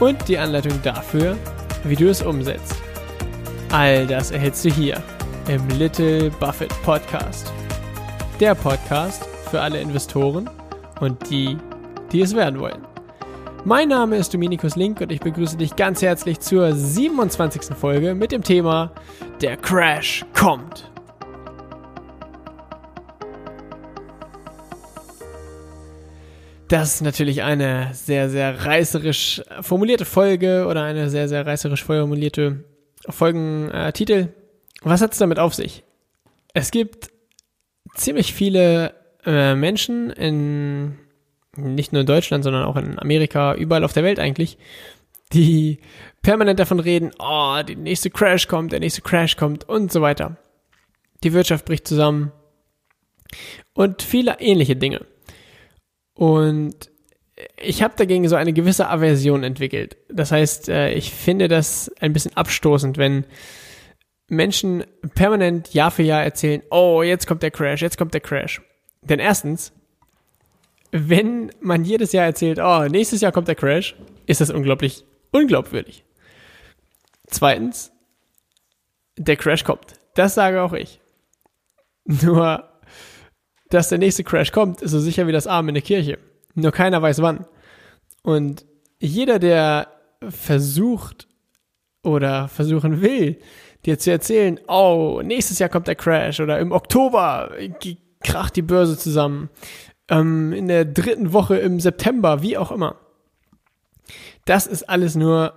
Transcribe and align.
Und 0.00 0.28
die 0.28 0.38
Anleitung 0.38 0.72
dafür, 0.82 1.36
wie 1.84 1.96
du 1.96 2.08
es 2.08 2.22
umsetzt. 2.22 2.76
All 3.70 4.06
das 4.06 4.30
erhältst 4.30 4.64
du 4.64 4.70
hier 4.70 5.02
im 5.48 5.66
Little 5.78 6.30
Buffett 6.40 6.72
Podcast. 6.82 7.52
Der 8.40 8.54
Podcast 8.54 9.24
für 9.50 9.60
alle 9.60 9.80
Investoren 9.80 10.48
und 11.00 11.30
die, 11.30 11.56
die 12.10 12.20
es 12.20 12.34
werden 12.34 12.60
wollen. 12.60 12.86
Mein 13.64 13.88
Name 13.88 14.16
ist 14.16 14.34
Dominikus 14.34 14.76
Link 14.76 15.00
und 15.00 15.12
ich 15.12 15.20
begrüße 15.20 15.56
dich 15.56 15.76
ganz 15.76 16.02
herzlich 16.02 16.40
zur 16.40 16.74
27. 16.74 17.76
Folge 17.76 18.14
mit 18.14 18.32
dem 18.32 18.42
Thema 18.42 18.92
Der 19.40 19.56
Crash 19.56 20.24
kommt. 20.34 20.91
Das 26.72 26.94
ist 26.94 27.02
natürlich 27.02 27.42
eine 27.42 27.90
sehr, 27.92 28.30
sehr 28.30 28.64
reißerisch 28.64 29.42
formulierte 29.60 30.06
Folge 30.06 30.66
oder 30.66 30.84
eine 30.84 31.10
sehr, 31.10 31.28
sehr 31.28 31.44
reißerisch 31.44 31.84
formulierte 31.84 32.64
Folgentitel. 33.10 34.28
Was 34.80 35.02
hat 35.02 35.12
es 35.12 35.18
damit 35.18 35.38
auf 35.38 35.52
sich? 35.52 35.84
Es 36.54 36.70
gibt 36.70 37.10
ziemlich 37.94 38.32
viele 38.32 38.94
äh, 39.26 39.54
Menschen 39.54 40.08
in 40.08 40.96
nicht 41.58 41.92
nur 41.92 42.00
in 42.00 42.06
Deutschland, 42.06 42.42
sondern 42.42 42.64
auch 42.64 42.76
in 42.76 42.98
Amerika, 42.98 43.54
überall 43.54 43.84
auf 43.84 43.92
der 43.92 44.04
Welt 44.04 44.18
eigentlich, 44.18 44.56
die 45.34 45.78
permanent 46.22 46.58
davon 46.58 46.80
reden, 46.80 47.10
oh, 47.18 47.60
der 47.68 47.76
nächste 47.76 48.08
Crash 48.08 48.48
kommt, 48.48 48.72
der 48.72 48.80
nächste 48.80 49.02
Crash 49.02 49.36
kommt 49.36 49.68
und 49.68 49.92
so 49.92 50.00
weiter. 50.00 50.38
Die 51.22 51.34
Wirtschaft 51.34 51.66
bricht 51.66 51.86
zusammen 51.86 52.32
und 53.74 54.00
viele 54.00 54.40
ähnliche 54.40 54.74
Dinge. 54.74 55.04
Und 56.14 56.90
ich 57.56 57.82
habe 57.82 57.94
dagegen 57.96 58.28
so 58.28 58.36
eine 58.36 58.52
gewisse 58.52 58.88
Aversion 58.88 59.42
entwickelt. 59.44 59.96
Das 60.08 60.32
heißt, 60.32 60.68
äh, 60.68 60.92
ich 60.92 61.12
finde 61.12 61.48
das 61.48 61.90
ein 62.00 62.12
bisschen 62.12 62.36
abstoßend, 62.36 62.98
wenn 62.98 63.24
Menschen 64.28 64.84
permanent 65.14 65.74
Jahr 65.74 65.90
für 65.90 66.02
Jahr 66.02 66.22
erzählen, 66.22 66.62
oh, 66.70 67.02
jetzt 67.02 67.26
kommt 67.26 67.42
der 67.42 67.50
Crash, 67.50 67.82
jetzt 67.82 67.98
kommt 67.98 68.14
der 68.14 68.20
Crash. 68.20 68.62
Denn 69.02 69.18
erstens, 69.18 69.72
wenn 70.90 71.50
man 71.60 71.84
jedes 71.84 72.12
Jahr 72.12 72.26
erzählt, 72.26 72.58
oh, 72.62 72.86
nächstes 72.88 73.20
Jahr 73.20 73.32
kommt 73.32 73.48
der 73.48 73.54
Crash, 73.54 73.96
ist 74.26 74.40
das 74.40 74.50
unglaublich 74.50 75.04
unglaubwürdig. 75.32 76.04
Zweitens, 77.26 77.92
der 79.16 79.36
Crash 79.36 79.64
kommt. 79.64 79.94
Das 80.14 80.34
sage 80.34 80.62
auch 80.62 80.74
ich. 80.74 81.00
Nur 82.04 82.71
dass 83.72 83.88
der 83.88 83.98
nächste 83.98 84.24
Crash 84.24 84.52
kommt, 84.52 84.82
ist 84.82 84.90
so 84.90 85.00
sicher 85.00 85.26
wie 85.26 85.32
das 85.32 85.46
Arm 85.46 85.68
in 85.68 85.74
der 85.74 85.82
Kirche. 85.82 86.18
Nur 86.54 86.72
keiner 86.72 87.00
weiß 87.00 87.22
wann. 87.22 87.46
Und 88.22 88.66
jeder, 89.00 89.38
der 89.38 89.88
versucht 90.28 91.26
oder 92.02 92.48
versuchen 92.48 93.00
will, 93.00 93.38
dir 93.86 93.98
zu 93.98 94.10
erzählen, 94.10 94.60
oh, 94.68 95.22
nächstes 95.24 95.58
Jahr 95.58 95.70
kommt 95.70 95.88
der 95.88 95.94
Crash 95.94 96.40
oder 96.40 96.58
im 96.58 96.70
Oktober 96.70 97.52
kracht 98.22 98.56
die 98.56 98.62
Börse 98.62 98.98
zusammen, 98.98 99.48
ähm, 100.08 100.52
in 100.52 100.68
der 100.68 100.84
dritten 100.84 101.32
Woche 101.32 101.56
im 101.56 101.80
September, 101.80 102.42
wie 102.42 102.56
auch 102.58 102.70
immer. 102.70 102.96
Das 104.44 104.66
ist 104.66 104.88
alles 104.88 105.16
nur 105.16 105.54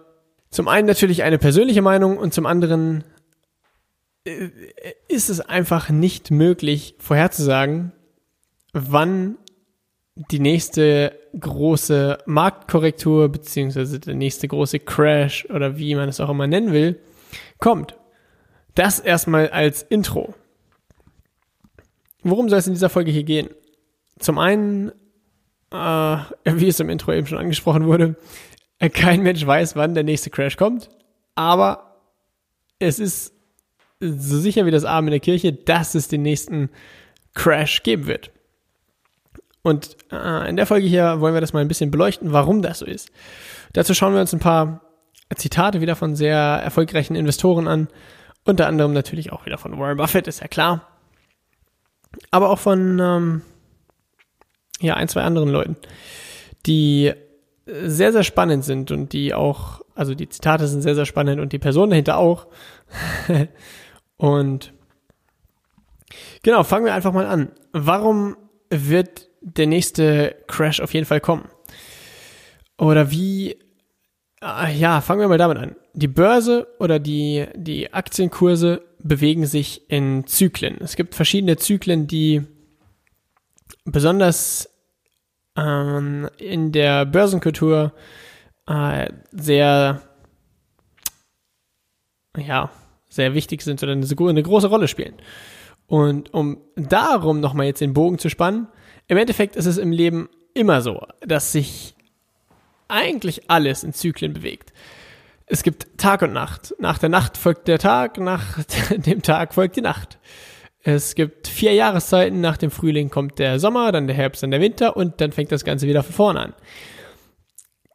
zum 0.50 0.68
einen 0.70 0.88
natürlich 0.88 1.24
eine 1.24 1.38
persönliche 1.38 1.82
Meinung 1.82 2.18
und 2.18 2.34
zum 2.34 2.46
anderen 2.46 3.04
äh, 4.24 4.50
ist 5.10 5.30
es 5.30 5.42
einfach 5.42 5.90
nicht 5.90 6.32
möglich 6.32 6.96
vorherzusagen, 7.00 7.92
wann 8.76 9.38
die 10.16 10.40
nächste 10.40 11.18
große 11.40 12.20
Marktkorrektur 12.26 13.30
beziehungsweise 13.30 14.00
der 14.00 14.16
nächste 14.16 14.48
große 14.48 14.80
Crash 14.80 15.46
oder 15.50 15.78
wie 15.78 15.96
man 15.96 16.10
es 16.10 16.20
auch 16.20 16.30
immer 16.30 16.46
nennen 16.46 16.74
will, 16.74 17.00
kommt. 17.60 17.98
Das 18.76 19.00
erstmal 19.00 19.50
als 19.50 19.82
Intro. 19.84 20.34
Worum 22.22 22.50
soll 22.50 22.60
es 22.60 22.68
in 22.68 22.74
dieser 22.74 22.90
Folge 22.90 23.12
hier 23.12 23.24
gehen? 23.24 23.50
Zum 24.20 24.40
einen, 24.40 24.90
äh, 25.72 26.18
wie 26.44 26.68
es 26.68 26.80
im 26.80 26.90
Intro 26.90 27.14
eben 27.14 27.28
schon 27.28 27.38
angesprochen 27.38 27.86
wurde, 27.86 28.16
kein 28.94 29.24
Mensch 29.24 29.46
weiß, 29.46 29.78
wann 29.78 29.94
der 29.94 30.04
nächste 30.04 30.30
Crash 30.30 30.58
kommt, 30.58 30.90
aber 31.36 32.02
es 32.80 33.00
ist 33.00 33.34
so 34.02 34.38
sicher 34.38 34.66
wie 34.66 34.72
das 34.72 34.84
Arm 34.84 35.08
in 35.08 35.12
der 35.12 35.20
Kirche, 35.22 35.54
dass 35.54 35.96
es 35.96 36.10
den 36.10 36.24
nächsten 36.24 36.70
Crash 37.34 37.84
geben 37.84 38.08
wird. 38.08 38.32
Und 39.66 39.98
äh, 40.12 40.48
in 40.48 40.58
der 40.58 40.68
Folge 40.68 40.86
hier 40.86 41.20
wollen 41.22 41.34
wir 41.34 41.42
das 41.42 41.52
mal 41.52 41.62
ein 41.62 41.68
bisschen 41.68 41.90
beleuchten, 41.90 42.32
warum 42.32 42.62
das 42.62 42.78
so 42.78 42.86
ist. 42.86 43.10
Dazu 43.74 43.96
schauen 43.96 44.14
wir 44.14 44.22
uns 44.22 44.32
ein 44.32 44.40
paar 44.40 44.82
Zitate 45.36 45.82
wieder 45.82 45.96
von 45.96 46.16
sehr 46.16 46.38
erfolgreichen 46.38 47.16
Investoren 47.16 47.68
an. 47.68 47.88
Unter 48.44 48.68
anderem 48.68 48.94
natürlich 48.94 49.32
auch 49.32 49.48
wieder 49.48 49.58
von 49.58 49.80
Warren 49.80 49.98
Buffett, 49.98 50.28
ist 50.28 50.40
ja 50.40 50.48
klar. 50.48 50.88
Aber 52.30 52.52
auch 52.52 52.60
von 52.60 53.00
ähm, 53.00 53.42
ja, 54.82 54.94
ein, 54.98 55.08
zwei 55.08 55.24
anderen 55.24 55.50
Leuten, 55.50 55.78
die 56.68 57.14
sehr, 57.66 58.12
sehr 58.12 58.24
spannend 58.24 58.64
sind 58.66 58.92
und 58.92 59.14
die 59.14 59.34
auch, 59.34 59.82
also 59.96 60.14
die 60.14 60.30
Zitate 60.30 60.68
sind 60.68 60.84
sehr, 60.84 60.94
sehr 60.94 61.08
spannend 61.08 61.42
und 61.42 61.54
die 61.54 61.60
Person 61.60 61.90
dahinter 61.90 62.18
auch. 62.18 62.46
und 64.18 64.74
genau, 66.44 66.62
fangen 66.62 66.86
wir 66.86 66.94
einfach 66.94 67.14
mal 67.14 67.26
an. 67.26 67.50
Warum 67.74 68.38
wird 68.70 69.25
der 69.46 69.68
nächste 69.68 70.36
Crash 70.48 70.82
auf 70.82 70.94
jeden 70.94 71.06
Fall 71.06 71.22
kommen. 71.22 71.48
Oder 72.78 73.12
wie, 73.12 73.58
ah, 74.42 74.68
ja, 74.68 75.02
fangen 75.02 75.22
wir 75.22 75.28
mal 75.28 75.38
damit 75.38 75.58
an. 75.58 75.76
Die 75.94 76.08
Börse 76.08 76.68
oder 76.80 77.00
die, 77.00 77.46
die 77.56 77.94
Aktienkurse 77.94 78.82
bewegen 79.00 79.46
sich 79.46 79.90
in 79.90 80.26
Zyklen. 80.26 80.78
Es 80.82 80.96
gibt 80.96 81.14
verschiedene 81.16 81.58
Zyklen, 81.58 82.08
die 82.08 82.42
besonders 83.86 84.70
ähm, 85.56 86.28
in 86.38 86.72
der 86.72 87.06
Börsenkultur 87.06 87.94
äh, 88.68 89.10
sehr, 89.32 90.02
ja, 92.36 92.72
sehr 93.10 93.36
wichtig 93.36 93.62
sind 93.62 93.82
oder 93.84 93.92
eine, 93.92 94.08
eine 94.08 94.44
große 94.44 94.68
Rolle 94.68 94.88
spielen. 94.88 95.14
Und 95.86 96.34
um 96.34 96.58
darum 96.76 97.40
nochmal 97.40 97.68
jetzt 97.68 97.82
den 97.82 97.94
Bogen 97.94 98.18
zu 98.18 98.30
spannen, 98.30 98.68
im 99.08 99.18
Endeffekt 99.18 99.56
ist 99.56 99.66
es 99.66 99.78
im 99.78 99.92
Leben 99.92 100.30
immer 100.54 100.82
so, 100.82 101.06
dass 101.22 101.52
sich 101.52 101.96
eigentlich 102.88 103.50
alles 103.50 103.84
in 103.84 103.94
Zyklen 103.94 104.34
bewegt. 104.34 104.74
Es 105.48 105.64
gibt 105.64 105.98
Tag 105.98 106.22
und 106.24 106.34
Nacht. 106.34 106.74
Nach 106.80 106.98
der 106.98 107.10
Nacht 107.10 107.38
folgt 107.38 107.68
der 107.68 107.78
Tag, 107.80 108.18
nach 108.20 108.64
dem 108.90 109.22
Tag 109.22 109.54
folgt 109.54 109.76
die 109.76 109.82
Nacht. 109.82 110.18
Es 110.82 111.16
gibt 111.16 111.48
vier 111.48 111.74
Jahreszeiten, 111.74 112.42
nach 112.42 112.58
dem 112.58 112.70
Frühling 112.70 113.10
kommt 113.10 113.40
der 113.40 113.60
Sommer, 113.60 113.92
dann 113.92 114.08
der 114.08 114.16
Herbst, 114.16 114.44
dann 114.44 114.52
der 114.52 114.62
Winter 114.62 114.96
und 114.96 115.20
dann 115.20 115.32
fängt 115.32 115.52
das 115.52 115.66
Ganze 115.66 115.88
wieder 115.88 116.04
von 116.04 116.14
vorne 116.14 116.40
an. 116.40 116.54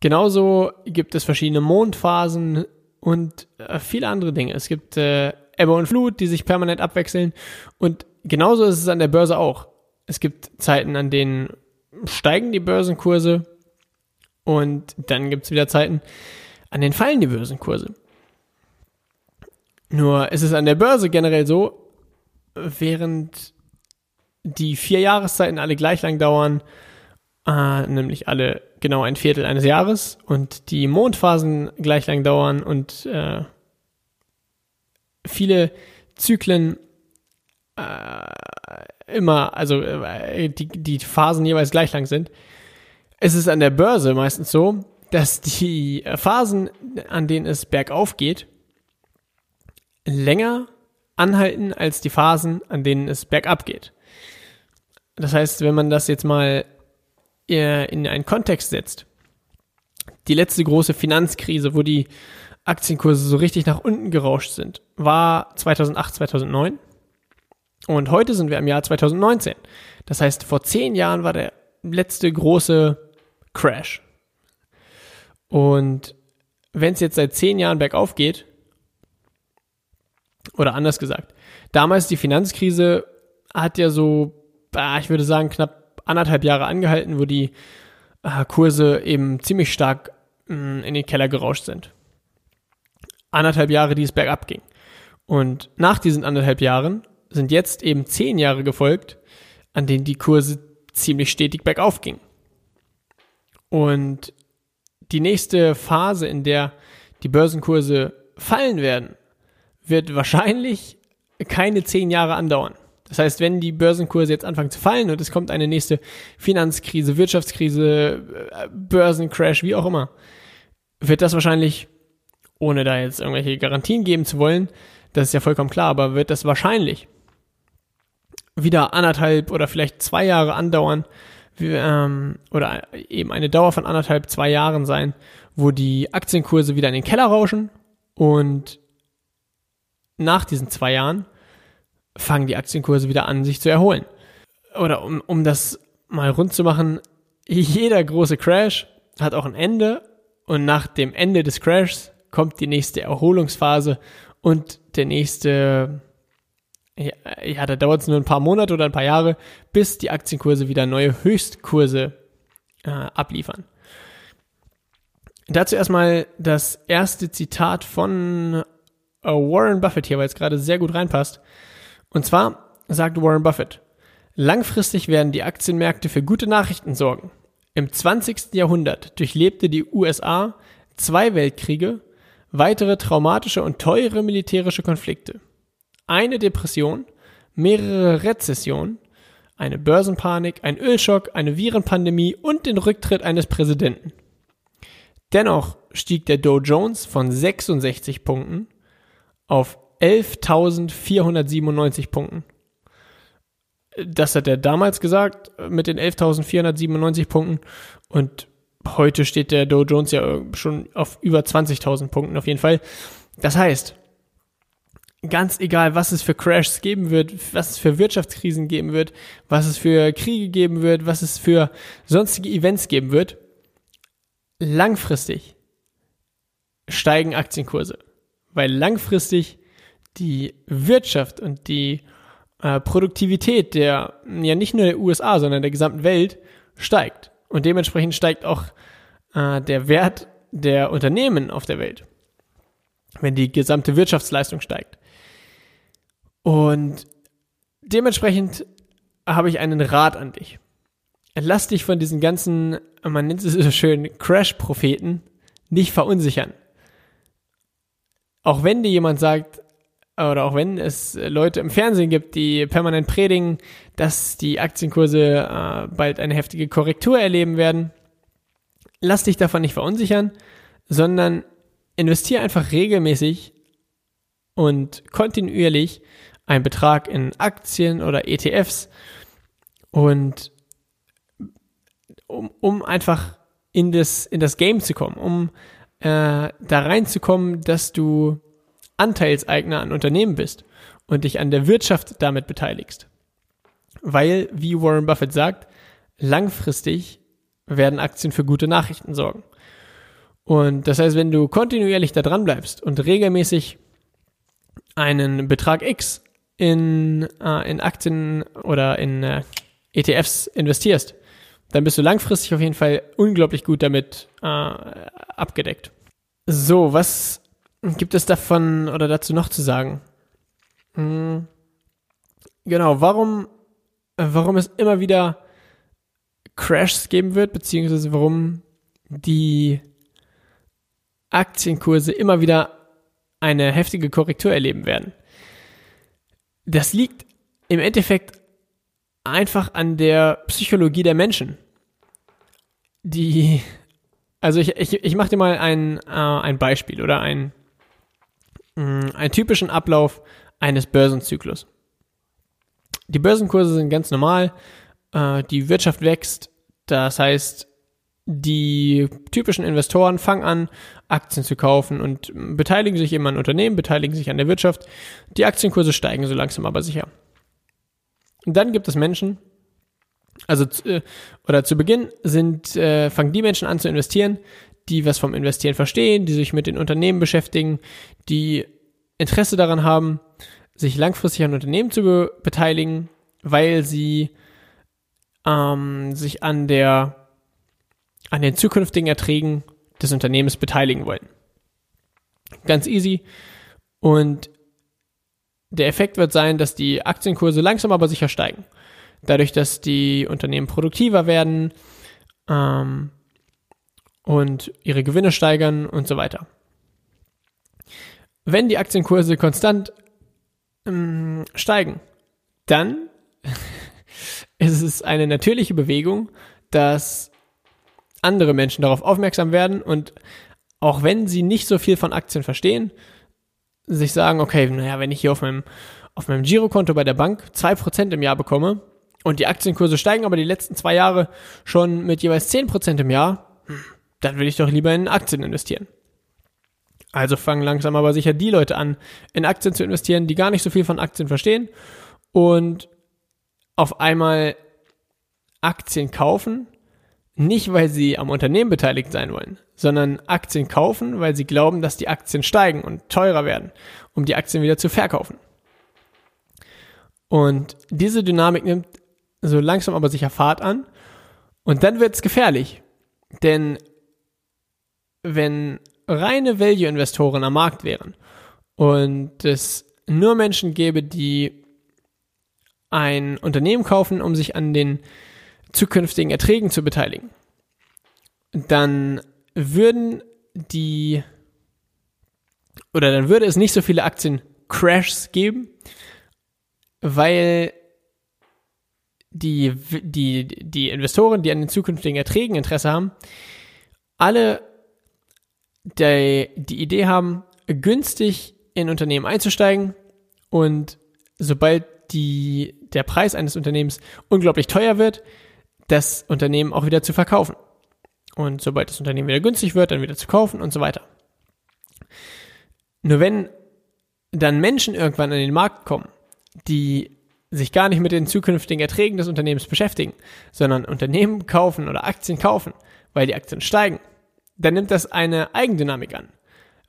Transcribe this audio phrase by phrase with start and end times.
[0.00, 2.64] Genauso gibt es verschiedene Mondphasen
[3.00, 4.54] und äh, viele andere Dinge.
[4.54, 7.32] Es gibt äh, Ebbe und Flut, die sich permanent abwechseln
[7.78, 9.69] und genauso ist es an der Börse auch.
[10.10, 11.50] Es gibt Zeiten, an denen
[12.02, 13.46] steigen die Börsenkurse
[14.42, 16.02] und dann gibt es wieder Zeiten,
[16.68, 17.94] an denen fallen die Börsenkurse.
[19.88, 21.92] Nur ist es an der Börse generell so,
[22.56, 23.54] während
[24.42, 26.64] die vier Jahreszeiten alle gleich lang dauern,
[27.46, 33.06] äh, nämlich alle genau ein Viertel eines Jahres und die Mondphasen gleich lang dauern und
[33.06, 33.44] äh,
[35.24, 35.70] viele
[36.16, 36.80] Zyklen
[37.76, 38.49] äh,
[39.12, 42.30] immer, also äh, die, die Phasen jeweils gleich lang sind.
[43.18, 46.70] Es ist an der Börse meistens so, dass die Phasen,
[47.08, 48.46] an denen es bergauf geht,
[50.06, 50.68] länger
[51.16, 53.92] anhalten als die Phasen, an denen es bergab geht.
[55.16, 56.64] Das heißt, wenn man das jetzt mal
[57.46, 59.06] in einen Kontext setzt,
[60.28, 62.06] die letzte große Finanzkrise, wo die
[62.64, 66.78] Aktienkurse so richtig nach unten gerauscht sind, war 2008, 2009.
[67.90, 69.54] Und heute sind wir im Jahr 2019.
[70.06, 71.52] Das heißt, vor zehn Jahren war der
[71.82, 72.96] letzte große
[73.52, 74.00] Crash.
[75.48, 76.14] Und
[76.72, 78.46] wenn es jetzt seit zehn Jahren bergauf geht,
[80.56, 81.34] oder anders gesagt,
[81.72, 83.06] damals die Finanzkrise
[83.52, 84.40] hat ja so,
[85.00, 87.50] ich würde sagen, knapp anderthalb Jahre angehalten, wo die
[88.22, 90.12] äh, Kurse eben ziemlich stark
[90.46, 91.92] mm, in den Keller gerauscht sind.
[93.32, 94.62] Anderthalb Jahre, die es bergab ging.
[95.26, 99.18] Und nach diesen anderthalb Jahren sind jetzt eben zehn Jahre gefolgt,
[99.72, 100.58] an denen die Kurse
[100.92, 102.20] ziemlich stetig bergauf gingen.
[103.68, 104.34] Und
[105.12, 106.72] die nächste Phase, in der
[107.22, 109.16] die Börsenkurse fallen werden,
[109.84, 110.98] wird wahrscheinlich
[111.48, 112.74] keine zehn Jahre andauern.
[113.08, 115.98] Das heißt, wenn die Börsenkurse jetzt anfangen zu fallen und es kommt eine nächste
[116.38, 120.10] Finanzkrise, Wirtschaftskrise, Börsencrash, wie auch immer,
[121.00, 121.88] wird das wahrscheinlich,
[122.58, 124.68] ohne da jetzt irgendwelche Garantien geben zu wollen,
[125.12, 127.08] das ist ja vollkommen klar, aber wird das wahrscheinlich
[128.56, 131.04] wieder anderthalb oder vielleicht zwei Jahre andauern,
[131.60, 135.14] ähm, oder eben eine Dauer von anderthalb, zwei Jahren sein,
[135.56, 137.70] wo die Aktienkurse wieder in den Keller rauschen
[138.14, 138.80] und
[140.16, 141.26] nach diesen zwei Jahren
[142.16, 144.04] fangen die Aktienkurse wieder an, sich zu erholen.
[144.78, 147.00] Oder um, um das mal rund zu machen,
[147.48, 148.86] jeder große Crash
[149.18, 150.02] hat auch ein Ende
[150.46, 153.98] und nach dem Ende des Crashs kommt die nächste Erholungsphase
[154.40, 156.00] und der nächste
[157.42, 159.36] ja, da dauert es nur ein paar Monate oder ein paar Jahre,
[159.72, 162.12] bis die Aktienkurse wieder neue Höchstkurse
[162.84, 163.64] äh, abliefern.
[165.48, 168.64] Dazu erstmal das erste Zitat von
[169.22, 171.40] äh, Warren Buffett hier, weil es gerade sehr gut reinpasst.
[172.10, 173.80] Und zwar sagt Warren Buffett,
[174.34, 177.30] langfristig werden die Aktienmärkte für gute Nachrichten sorgen.
[177.74, 178.52] Im 20.
[178.52, 180.54] Jahrhundert durchlebte die USA
[180.96, 182.00] zwei Weltkriege,
[182.52, 185.40] weitere traumatische und teure militärische Konflikte
[186.10, 187.06] eine Depression,
[187.54, 188.98] mehrere Rezessionen,
[189.56, 194.12] eine Börsenpanik, ein Ölschock, eine Virenpandemie und den Rücktritt eines Präsidenten.
[195.32, 198.66] Dennoch stieg der Dow Jones von 66 Punkten
[199.46, 202.42] auf 11.497 Punkten.
[204.04, 207.60] Das hat er damals gesagt mit den 11.497 Punkten
[208.08, 208.48] und
[208.96, 212.80] heute steht der Dow Jones ja schon auf über 20.000 Punkten auf jeden Fall.
[213.36, 213.94] Das heißt,
[215.28, 219.12] ganz egal, was es für Crashs geben wird, was es für Wirtschaftskrisen geben wird,
[219.48, 221.70] was es für Kriege geben wird, was es für
[222.06, 223.36] sonstige Events geben wird,
[224.58, 225.56] langfristig
[226.88, 227.98] steigen Aktienkurse,
[228.52, 229.58] weil langfristig
[230.16, 232.00] die Wirtschaft und die
[232.62, 236.38] äh, Produktivität der, ja nicht nur der USA, sondern der gesamten Welt
[236.76, 237.30] steigt.
[237.48, 238.64] Und dementsprechend steigt auch
[239.34, 242.04] äh, der Wert der Unternehmen auf der Welt,
[243.20, 244.98] wenn die gesamte Wirtschaftsleistung steigt.
[246.42, 247.06] Und
[247.82, 248.66] dementsprechend
[249.26, 250.58] habe ich einen Rat an dich.
[251.34, 255.22] Lass dich von diesen ganzen, man nennt es so schön, Crash-Propheten
[255.68, 256.52] nicht verunsichern.
[258.42, 259.62] Auch wenn dir jemand sagt,
[260.16, 263.58] oder auch wenn es Leute im Fernsehen gibt, die permanent predigen,
[263.96, 267.90] dass die Aktienkurse äh, bald eine heftige Korrektur erleben werden,
[269.00, 270.32] lass dich davon nicht verunsichern,
[270.88, 271.44] sondern
[271.96, 273.54] investiere einfach regelmäßig
[274.54, 276.02] und kontinuierlich
[276.50, 278.88] einen Betrag in Aktien oder ETFs
[279.92, 280.50] und
[282.26, 283.38] um, um einfach
[283.70, 285.50] in das, in das Game zu kommen, um
[286.00, 288.40] äh, da reinzukommen, dass du
[288.96, 290.64] Anteilseigner an Unternehmen bist
[291.06, 293.08] und dich an der Wirtschaft damit beteiligst.
[294.02, 295.68] Weil, wie Warren Buffett sagt,
[296.18, 297.20] langfristig
[297.66, 299.44] werden Aktien für gute Nachrichten sorgen.
[300.42, 303.78] Und das heißt, wenn du kontinuierlich da dran bleibst und regelmäßig
[304.96, 306.24] einen Betrag X
[306.60, 309.42] in, äh, in Aktien oder in äh,
[309.94, 311.14] ETFs investierst,
[311.72, 315.90] dann bist du langfristig auf jeden Fall unglaublich gut damit äh, abgedeckt.
[316.44, 317.40] So, was
[317.96, 320.02] gibt es davon oder dazu noch zu sagen?
[320.96, 321.46] Hm,
[322.66, 323.48] genau, warum,
[324.18, 325.38] warum es immer wieder
[326.56, 328.60] Crashs geben wird, beziehungsweise warum
[329.08, 329.80] die
[331.30, 332.90] Aktienkurse immer wieder
[333.40, 335.14] eine heftige Korrektur erleben werden
[336.70, 337.26] das liegt
[337.68, 338.40] im Endeffekt
[339.24, 341.58] einfach an der Psychologie der Menschen.
[343.02, 343.62] Die
[344.40, 347.52] Also ich, ich, ich mache dir mal ein, äh, ein Beispiel oder ein,
[348.76, 350.22] mh, mm, einen typischen Ablauf
[350.58, 351.66] eines Börsenzyklus.
[353.08, 354.52] Die Börsenkurse sind ganz normal,
[355.12, 356.50] äh, die Wirtschaft wächst,
[356.86, 357.68] das heißt,
[358.32, 360.68] die typischen Investoren fangen an,
[361.08, 364.86] Aktien zu kaufen und beteiligen sich immer an Unternehmen, beteiligen sich an der Wirtschaft.
[365.36, 367.08] Die Aktienkurse steigen so langsam aber sicher.
[368.46, 369.38] Und dann gibt es Menschen,
[370.46, 371.02] also äh,
[371.46, 374.38] oder zu Beginn sind äh, fangen die Menschen an zu investieren,
[374.88, 377.80] die was vom Investieren verstehen, die sich mit den Unternehmen beschäftigen,
[378.28, 378.64] die
[379.18, 380.20] Interesse daran haben,
[380.74, 383.08] sich langfristig an Unternehmen zu be beteiligen,
[383.42, 384.30] weil sie
[385.44, 387.19] ähm, sich an der
[388.30, 389.64] an den zukünftigen Erträgen
[390.00, 391.28] des Unternehmens beteiligen wollen.
[392.64, 393.22] Ganz easy.
[394.00, 394.50] Und
[395.70, 398.64] der Effekt wird sein, dass die Aktienkurse langsam aber sicher steigen.
[399.22, 401.72] Dadurch, dass die Unternehmen produktiver werden
[402.48, 403.10] ähm,
[404.22, 406.46] und ihre Gewinne steigern und so weiter.
[408.44, 409.92] Wenn die Aktienkurse konstant
[410.86, 412.00] ähm, steigen,
[412.66, 413.08] dann
[414.58, 416.30] ist es eine natürliche Bewegung,
[416.70, 417.29] dass
[418.22, 420.14] andere Menschen darauf aufmerksam werden und
[420.80, 422.90] auch wenn sie nicht so viel von Aktien verstehen,
[423.86, 425.64] sich sagen, okay, naja, wenn ich hier auf meinem,
[426.14, 428.80] auf meinem Girokonto bei der Bank zwei Prozent im Jahr bekomme
[429.24, 431.28] und die Aktienkurse steigen aber die letzten zwei Jahre
[431.64, 433.62] schon mit jeweils zehn Prozent im Jahr,
[434.20, 435.86] dann will ich doch lieber in Aktien investieren.
[437.12, 438.96] Also fangen langsam aber sicher die Leute an,
[439.32, 441.68] in Aktien zu investieren, die gar nicht so viel von Aktien verstehen
[442.32, 442.88] und
[443.76, 444.56] auf einmal
[445.60, 446.68] Aktien kaufen,
[447.40, 451.96] nicht weil sie am Unternehmen beteiligt sein wollen, sondern Aktien kaufen, weil sie glauben, dass
[451.96, 453.72] die Aktien steigen und teurer werden,
[454.12, 455.38] um die Aktien wieder zu verkaufen.
[457.28, 458.86] Und diese Dynamik nimmt
[459.40, 460.86] so langsam aber sicher Fahrt an
[461.62, 462.82] und dann wird es gefährlich,
[463.42, 463.78] denn
[465.22, 468.16] wenn reine Value-Investoren am Markt wären
[468.76, 471.64] und es nur Menschen gäbe, die
[472.90, 474.98] ein Unternehmen kaufen, um sich an den
[475.72, 477.30] zukünftigen Erträgen zu beteiligen,
[478.52, 479.20] dann
[479.54, 480.22] würden
[480.54, 481.22] die
[482.92, 485.68] oder dann würde es nicht so viele Aktiencrashs geben,
[487.00, 487.72] weil
[489.30, 493.12] die, die, die Investoren, die an den zukünftigen Erträgen Interesse haben,
[494.18, 494.62] alle
[495.84, 499.94] die, die Idee haben, günstig in Unternehmen einzusteigen
[500.50, 500.98] und
[501.38, 505.22] sobald die, der Preis eines Unternehmens unglaublich teuer wird,
[505.90, 507.56] das Unternehmen auch wieder zu verkaufen.
[508.36, 511.02] Und sobald das Unternehmen wieder günstig wird, dann wieder zu kaufen und so weiter.
[513.02, 513.48] Nur wenn
[514.32, 516.08] dann Menschen irgendwann an den Markt kommen,
[516.68, 517.16] die
[517.50, 520.12] sich gar nicht mit den zukünftigen Erträgen des Unternehmens beschäftigen,
[520.52, 522.72] sondern Unternehmen kaufen oder Aktien kaufen,
[523.12, 523.98] weil die Aktien steigen,
[524.56, 526.28] dann nimmt das eine Eigendynamik an.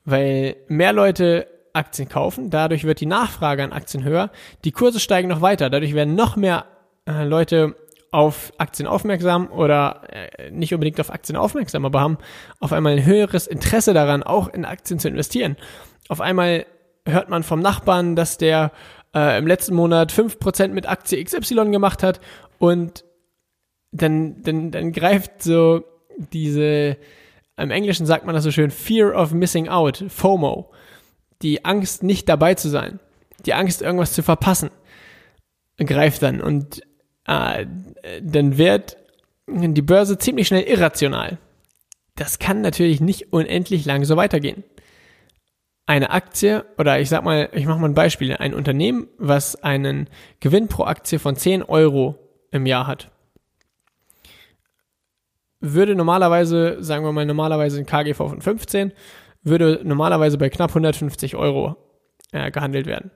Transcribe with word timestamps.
Weil 0.04 0.56
mehr 0.68 0.92
Leute 0.92 1.48
Aktien 1.72 2.08
kaufen, 2.08 2.50
dadurch 2.50 2.84
wird 2.84 3.00
die 3.00 3.06
Nachfrage 3.06 3.64
an 3.64 3.72
Aktien 3.72 4.04
höher, 4.04 4.30
die 4.64 4.72
Kurse 4.72 5.00
steigen 5.00 5.28
noch 5.28 5.40
weiter, 5.40 5.70
dadurch 5.70 5.94
werden 5.94 6.14
noch 6.14 6.36
mehr 6.36 6.66
äh, 7.08 7.24
Leute 7.24 7.74
auf 8.12 8.52
Aktien 8.58 8.86
aufmerksam 8.86 9.50
oder 9.50 10.02
äh, 10.10 10.50
nicht 10.50 10.72
unbedingt 10.74 11.00
auf 11.00 11.10
Aktien 11.10 11.36
aufmerksam, 11.36 11.84
aber 11.86 12.00
haben 12.00 12.18
auf 12.60 12.72
einmal 12.72 12.92
ein 12.92 13.04
höheres 13.04 13.46
Interesse 13.46 13.94
daran, 13.94 14.22
auch 14.22 14.48
in 14.48 14.64
Aktien 14.64 15.00
zu 15.00 15.08
investieren. 15.08 15.56
Auf 16.08 16.20
einmal 16.20 16.66
hört 17.06 17.30
man 17.30 17.42
vom 17.42 17.60
Nachbarn, 17.60 18.14
dass 18.14 18.36
der 18.36 18.70
äh, 19.14 19.38
im 19.38 19.46
letzten 19.46 19.74
Monat 19.74 20.12
5% 20.12 20.68
mit 20.68 20.86
Aktie 20.86 21.24
XY 21.24 21.70
gemacht 21.70 22.02
hat 22.02 22.20
und 22.58 23.04
dann, 23.92 24.42
dann, 24.42 24.70
dann 24.70 24.92
greift 24.92 25.42
so 25.42 25.82
diese, 26.18 26.98
im 27.56 27.70
Englischen 27.70 28.04
sagt 28.04 28.26
man 28.26 28.34
das 28.34 28.44
so 28.44 28.50
schön, 28.50 28.70
Fear 28.70 29.14
of 29.14 29.32
Missing 29.32 29.68
Out, 29.68 30.04
FOMO, 30.08 30.70
die 31.40 31.64
Angst, 31.64 32.02
nicht 32.02 32.28
dabei 32.28 32.54
zu 32.54 32.68
sein, 32.68 33.00
die 33.46 33.54
Angst, 33.54 33.80
irgendwas 33.80 34.12
zu 34.12 34.22
verpassen, 34.22 34.70
greift 35.78 36.22
dann 36.22 36.42
und 36.42 36.82
äh, 37.26 37.66
dann 38.22 38.58
wird 38.58 38.96
die 39.48 39.82
Börse 39.82 40.18
ziemlich 40.18 40.48
schnell 40.48 40.62
irrational. 40.62 41.38
Das 42.16 42.38
kann 42.38 42.60
natürlich 42.60 43.00
nicht 43.00 43.32
unendlich 43.32 43.84
lang 43.84 44.04
so 44.04 44.16
weitergehen. 44.16 44.64
Eine 45.86 46.10
Aktie 46.10 46.64
oder 46.78 47.00
ich 47.00 47.08
sag 47.08 47.24
mal, 47.24 47.48
ich 47.52 47.66
mache 47.66 47.80
mal 47.80 47.88
ein 47.88 47.94
Beispiel, 47.94 48.34
ein 48.36 48.54
Unternehmen, 48.54 49.08
was 49.18 49.62
einen 49.62 50.08
Gewinn 50.40 50.68
pro 50.68 50.84
Aktie 50.84 51.18
von 51.18 51.36
10 51.36 51.62
Euro 51.62 52.18
im 52.50 52.66
Jahr 52.66 52.86
hat, 52.86 53.10
würde 55.62 55.94
normalerweise, 55.94 56.76
sagen 56.80 57.04
wir 57.04 57.12
mal 57.12 57.24
normalerweise 57.24 57.78
ein 57.78 57.86
KGV 57.86 58.16
von 58.16 58.40
15, 58.40 58.92
würde 59.42 59.80
normalerweise 59.84 60.36
bei 60.36 60.50
knapp 60.50 60.70
150 60.70 61.36
Euro 61.36 61.76
äh, 62.32 62.50
gehandelt 62.50 62.86
werden. 62.86 63.10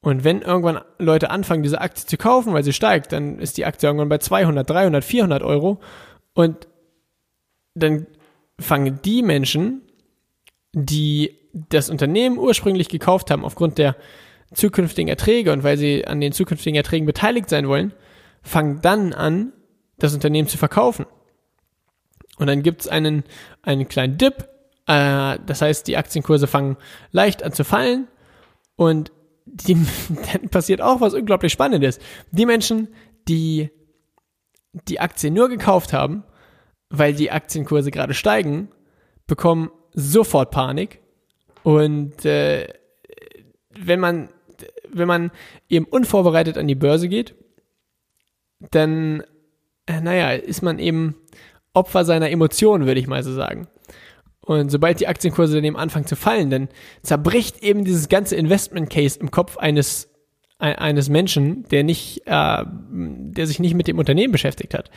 Und 0.00 0.24
wenn 0.24 0.42
irgendwann 0.42 0.80
Leute 0.98 1.30
anfangen, 1.30 1.62
diese 1.62 1.80
Aktie 1.80 2.06
zu 2.06 2.16
kaufen, 2.16 2.52
weil 2.52 2.62
sie 2.62 2.72
steigt, 2.72 3.12
dann 3.12 3.38
ist 3.38 3.56
die 3.56 3.64
Aktie 3.64 3.88
irgendwann 3.88 4.08
bei 4.08 4.18
200, 4.18 4.68
300, 4.68 5.04
400 5.04 5.42
Euro. 5.42 5.80
Und 6.34 6.68
dann 7.74 8.06
fangen 8.60 9.00
die 9.04 9.22
Menschen, 9.22 9.82
die 10.72 11.38
das 11.52 11.90
Unternehmen 11.90 12.38
ursprünglich 12.38 12.88
gekauft 12.88 13.30
haben 13.30 13.44
aufgrund 13.44 13.78
der 13.78 13.96
zukünftigen 14.52 15.08
Erträge 15.08 15.52
und 15.52 15.64
weil 15.64 15.76
sie 15.76 16.06
an 16.06 16.20
den 16.20 16.32
zukünftigen 16.32 16.76
Erträgen 16.76 17.06
beteiligt 17.06 17.48
sein 17.48 17.68
wollen, 17.68 17.92
fangen 18.42 18.80
dann 18.80 19.12
an, 19.12 19.52
das 19.98 20.14
Unternehmen 20.14 20.48
zu 20.48 20.58
verkaufen. 20.58 21.06
Und 22.38 22.46
dann 22.46 22.62
gibt 22.62 22.82
es 22.82 22.88
einen, 22.88 23.24
einen 23.62 23.88
kleinen 23.88 24.18
Dip, 24.18 24.48
äh, 24.86 25.38
das 25.44 25.62
heißt, 25.62 25.86
die 25.88 25.96
Aktienkurse 25.96 26.46
fangen 26.46 26.76
leicht 27.10 27.42
an 27.42 27.52
zu 27.52 27.64
fallen 27.64 28.08
und 28.76 29.10
die, 29.46 29.74
dann 30.32 30.48
passiert 30.50 30.80
auch 30.80 31.00
was 31.00 31.14
unglaublich 31.14 31.52
Spannendes. 31.52 31.98
Die 32.30 32.46
Menschen, 32.46 32.88
die 33.28 33.70
die 34.72 35.00
Aktie 35.00 35.30
nur 35.30 35.48
gekauft 35.48 35.94
haben, 35.94 36.22
weil 36.90 37.14
die 37.14 37.30
Aktienkurse 37.30 37.90
gerade 37.90 38.12
steigen, 38.12 38.68
bekommen 39.26 39.70
sofort 39.94 40.50
Panik. 40.50 41.00
Und 41.62 42.26
äh, 42.26 42.68
wenn 43.70 44.00
man 44.00 44.28
wenn 44.92 45.08
man 45.08 45.30
eben 45.68 45.86
unvorbereitet 45.86 46.58
an 46.58 46.68
die 46.68 46.74
Börse 46.74 47.08
geht, 47.08 47.34
dann, 48.70 49.22
äh, 49.86 50.00
naja, 50.00 50.30
ist 50.30 50.62
man 50.62 50.78
eben 50.78 51.16
Opfer 51.74 52.04
seiner 52.04 52.30
Emotionen, 52.30 52.86
würde 52.86 53.00
ich 53.00 53.06
mal 53.06 53.22
so 53.22 53.34
sagen. 53.34 53.68
Und 54.46 54.70
sobald 54.70 55.00
die 55.00 55.08
Aktienkurse 55.08 55.56
dann 55.56 55.64
eben 55.64 55.76
anfangen 55.76 56.06
zu 56.06 56.16
fallen, 56.16 56.50
dann 56.50 56.68
zerbricht 57.02 57.62
eben 57.62 57.84
dieses 57.84 58.08
ganze 58.08 58.36
Investment 58.36 58.88
Case 58.88 59.18
im 59.18 59.30
Kopf 59.30 59.58
eines 59.58 60.08
eines 60.58 61.10
Menschen, 61.10 61.64
der 61.64 61.84
nicht, 61.84 62.22
äh, 62.24 62.64
der 62.64 63.46
sich 63.46 63.58
nicht 63.58 63.74
mit 63.74 63.88
dem 63.88 63.98
Unternehmen 63.98 64.32
beschäftigt 64.32 64.72
hat. 64.72 64.90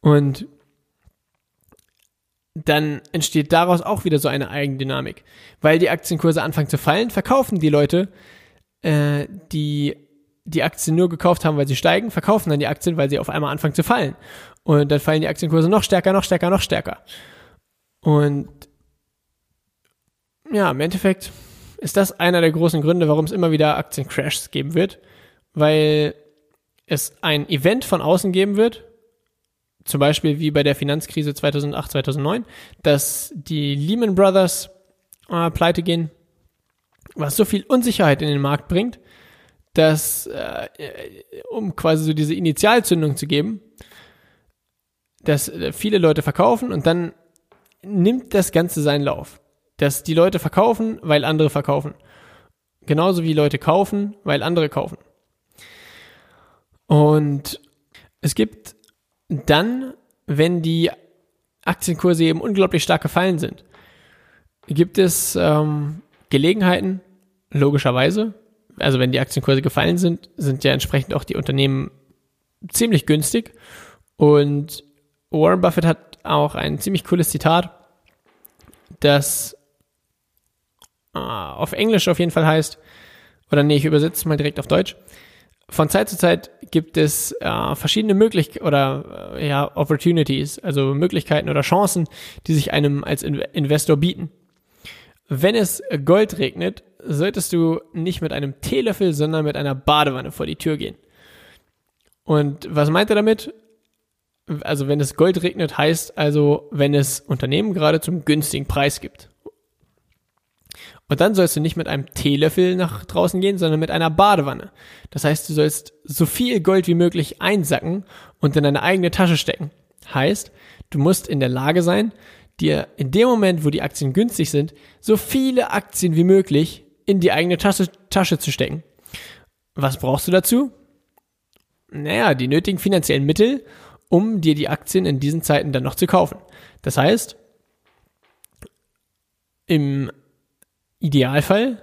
Und 0.00 0.46
dann 2.54 3.02
entsteht 3.10 3.52
daraus 3.52 3.82
auch 3.82 4.04
wieder 4.04 4.18
so 4.18 4.28
eine 4.28 4.48
Eigendynamik. 4.48 5.24
Weil 5.60 5.80
die 5.80 5.90
Aktienkurse 5.90 6.40
anfangen 6.40 6.68
zu 6.68 6.78
fallen, 6.78 7.10
verkaufen 7.10 7.58
die 7.58 7.68
Leute, 7.68 8.08
äh, 8.82 9.26
die 9.50 9.96
die 10.44 10.62
Aktien 10.62 10.94
nur 10.94 11.08
gekauft 11.08 11.44
haben, 11.44 11.56
weil 11.56 11.66
sie 11.66 11.74
steigen, 11.74 12.12
verkaufen 12.12 12.50
dann 12.50 12.60
die 12.60 12.68
Aktien, 12.68 12.96
weil 12.96 13.10
sie 13.10 13.18
auf 13.18 13.28
einmal 13.28 13.50
anfangen 13.50 13.74
zu 13.74 13.82
fallen. 13.82 14.14
Und 14.62 14.92
dann 14.92 15.00
fallen 15.00 15.20
die 15.20 15.26
Aktienkurse 15.26 15.68
noch 15.68 15.82
stärker, 15.82 16.12
noch 16.12 16.22
stärker, 16.22 16.50
noch 16.50 16.60
stärker. 16.60 16.98
Und 18.06 18.48
ja, 20.52 20.70
im 20.70 20.78
Endeffekt 20.78 21.32
ist 21.78 21.96
das 21.96 22.12
einer 22.12 22.40
der 22.40 22.52
großen 22.52 22.80
Gründe, 22.80 23.08
warum 23.08 23.24
es 23.24 23.32
immer 23.32 23.50
wieder 23.50 23.76
Aktiencrashs 23.76 24.52
geben 24.52 24.74
wird, 24.74 25.00
weil 25.54 26.14
es 26.86 27.16
ein 27.20 27.48
Event 27.48 27.84
von 27.84 28.00
außen 28.00 28.30
geben 28.30 28.56
wird, 28.56 28.84
zum 29.84 29.98
Beispiel 29.98 30.38
wie 30.38 30.52
bei 30.52 30.62
der 30.62 30.76
Finanzkrise 30.76 31.34
2008, 31.34 31.90
2009, 31.90 32.44
dass 32.84 33.32
die 33.34 33.74
Lehman 33.74 34.14
Brothers 34.14 34.70
äh, 35.28 35.50
pleite 35.50 35.82
gehen, 35.82 36.12
was 37.16 37.34
so 37.34 37.44
viel 37.44 37.64
Unsicherheit 37.64 38.22
in 38.22 38.28
den 38.28 38.40
Markt 38.40 38.68
bringt, 38.68 39.00
dass, 39.74 40.28
äh, 40.28 40.68
um 41.50 41.74
quasi 41.74 42.04
so 42.04 42.12
diese 42.12 42.34
Initialzündung 42.34 43.16
zu 43.16 43.26
geben, 43.26 43.62
dass 45.22 45.48
äh, 45.48 45.72
viele 45.72 45.98
Leute 45.98 46.22
verkaufen 46.22 46.72
und 46.72 46.86
dann 46.86 47.12
nimmt 47.82 48.34
das 48.34 48.52
Ganze 48.52 48.82
seinen 48.82 49.02
Lauf. 49.02 49.40
Dass 49.78 50.02
die 50.02 50.14
Leute 50.14 50.38
verkaufen, 50.38 50.98
weil 51.02 51.24
andere 51.24 51.50
verkaufen. 51.50 51.94
Genauso 52.86 53.22
wie 53.22 53.32
Leute 53.32 53.58
kaufen, 53.58 54.16
weil 54.24 54.42
andere 54.42 54.68
kaufen. 54.68 54.96
Und 56.86 57.60
es 58.20 58.34
gibt 58.34 58.76
dann, 59.28 59.94
wenn 60.26 60.62
die 60.62 60.90
Aktienkurse 61.64 62.24
eben 62.24 62.40
unglaublich 62.40 62.82
stark 62.82 63.02
gefallen 63.02 63.38
sind, 63.38 63.64
gibt 64.68 64.98
es 64.98 65.36
ähm, 65.36 66.02
Gelegenheiten, 66.30 67.00
logischerweise. 67.50 68.34
Also 68.78 68.98
wenn 68.98 69.12
die 69.12 69.20
Aktienkurse 69.20 69.62
gefallen 69.62 69.98
sind, 69.98 70.30
sind 70.36 70.64
ja 70.64 70.72
entsprechend 70.72 71.14
auch 71.14 71.24
die 71.24 71.36
Unternehmen 71.36 71.90
ziemlich 72.68 73.06
günstig. 73.06 73.52
Und 74.16 74.84
Warren 75.30 75.60
Buffett 75.60 75.84
hat 75.84 76.05
auch 76.26 76.54
ein 76.54 76.78
ziemlich 76.78 77.04
cooles 77.04 77.30
Zitat, 77.30 77.70
das 79.00 79.56
äh, 81.14 81.18
auf 81.18 81.72
Englisch 81.72 82.08
auf 82.08 82.18
jeden 82.18 82.30
Fall 82.30 82.46
heißt, 82.46 82.78
oder 83.50 83.62
nee, 83.62 83.76
ich 83.76 83.84
übersetze 83.84 84.28
mal 84.28 84.36
direkt 84.36 84.58
auf 84.58 84.66
Deutsch 84.66 84.96
von 85.68 85.88
Zeit 85.88 86.08
zu 86.08 86.16
Zeit 86.16 86.50
gibt 86.70 86.96
es 86.96 87.32
äh, 87.40 87.74
verschiedene 87.74 88.14
Möglichkeiten 88.14 88.64
oder 88.64 89.34
äh, 89.36 89.48
ja, 89.48 89.76
Opportunities, 89.76 90.58
also 90.60 90.94
Möglichkeiten 90.94 91.48
oder 91.48 91.62
Chancen, 91.62 92.08
die 92.46 92.54
sich 92.54 92.72
einem 92.72 93.02
als 93.02 93.22
In 93.22 93.34
Investor 93.52 93.96
bieten. 93.96 94.30
Wenn 95.28 95.56
es 95.56 95.82
Gold 96.04 96.38
regnet, 96.38 96.84
solltest 97.02 97.52
du 97.52 97.80
nicht 97.92 98.20
mit 98.20 98.32
einem 98.32 98.60
Teelöffel, 98.60 99.12
sondern 99.12 99.44
mit 99.44 99.56
einer 99.56 99.74
Badewanne 99.74 100.30
vor 100.30 100.46
die 100.46 100.56
Tür 100.56 100.76
gehen. 100.76 100.94
Und 102.24 102.68
was 102.70 102.90
meint 102.90 103.10
er 103.10 103.16
damit? 103.16 103.52
Also 104.62 104.86
wenn 104.86 105.00
es 105.00 105.16
Gold 105.16 105.42
regnet, 105.42 105.76
heißt 105.76 106.16
also, 106.18 106.68
wenn 106.70 106.94
es 106.94 107.20
Unternehmen 107.20 107.74
gerade 107.74 108.00
zum 108.00 108.24
günstigen 108.24 108.66
Preis 108.66 109.00
gibt. 109.00 109.30
Und 111.08 111.20
dann 111.20 111.34
sollst 111.34 111.56
du 111.56 111.60
nicht 111.60 111.76
mit 111.76 111.88
einem 111.88 112.06
Teelöffel 112.14 112.74
nach 112.76 113.04
draußen 113.04 113.40
gehen, 113.40 113.58
sondern 113.58 113.80
mit 113.80 113.90
einer 113.90 114.10
Badewanne. 114.10 114.72
Das 115.10 115.24
heißt, 115.24 115.48
du 115.48 115.52
sollst 115.52 115.94
so 116.04 116.26
viel 116.26 116.60
Gold 116.60 116.88
wie 116.88 116.94
möglich 116.94 117.40
einsacken 117.40 118.04
und 118.40 118.56
in 118.56 118.64
deine 118.64 118.82
eigene 118.82 119.10
Tasche 119.10 119.36
stecken. 119.36 119.70
Heißt, 120.12 120.50
du 120.90 120.98
musst 120.98 121.28
in 121.28 121.40
der 121.40 121.48
Lage 121.48 121.82
sein, 121.82 122.12
dir 122.60 122.88
in 122.96 123.10
dem 123.10 123.28
Moment, 123.28 123.64
wo 123.64 123.70
die 123.70 123.82
Aktien 123.82 124.12
günstig 124.12 124.50
sind, 124.50 124.74
so 125.00 125.16
viele 125.16 125.70
Aktien 125.70 126.16
wie 126.16 126.24
möglich 126.24 126.84
in 127.04 127.20
die 127.20 127.32
eigene 127.32 127.56
Tasche, 127.56 127.86
Tasche 128.10 128.38
zu 128.38 128.50
stecken. 128.50 128.82
Was 129.74 129.98
brauchst 129.98 130.26
du 130.26 130.32
dazu? 130.32 130.72
Naja, 131.90 132.34
die 132.34 132.48
nötigen 132.48 132.78
finanziellen 132.78 133.24
Mittel, 133.24 133.64
um 134.08 134.40
dir 134.40 134.54
die 134.54 134.68
Aktien 134.68 135.06
in 135.06 135.20
diesen 135.20 135.42
Zeiten 135.42 135.72
dann 135.72 135.82
noch 135.82 135.94
zu 135.94 136.06
kaufen. 136.06 136.38
Das 136.82 136.96
heißt, 136.96 137.36
im 139.66 140.10
Idealfall, 141.00 141.82